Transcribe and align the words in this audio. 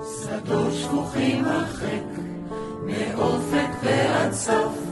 שדות 0.00 0.72
שפוכים 0.72 1.44
הרחק, 1.44 2.20
מאופק 2.86 3.68
ועד 3.82 4.32
סוף. 4.32 4.91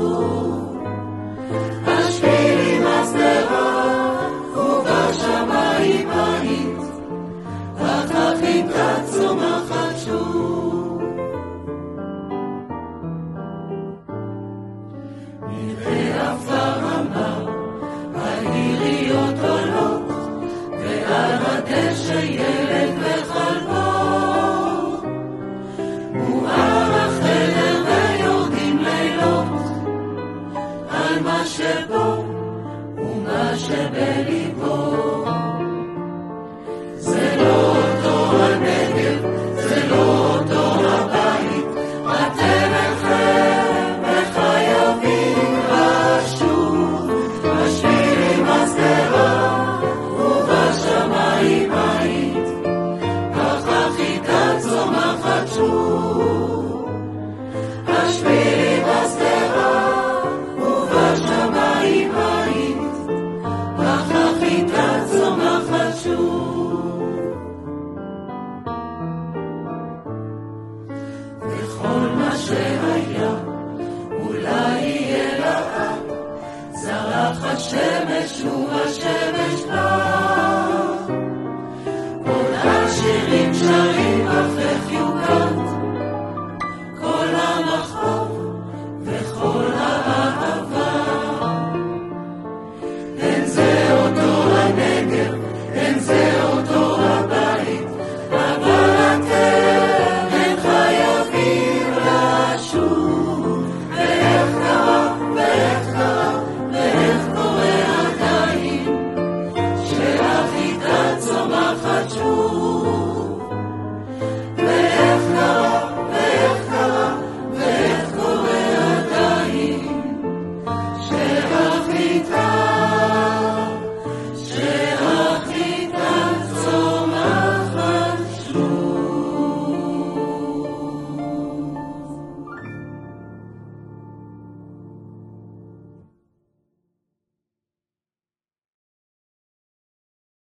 to 31.61 32.00
Hashem, 77.71 78.07
Eshuv 78.07 78.69
Hashem. 78.69 79.20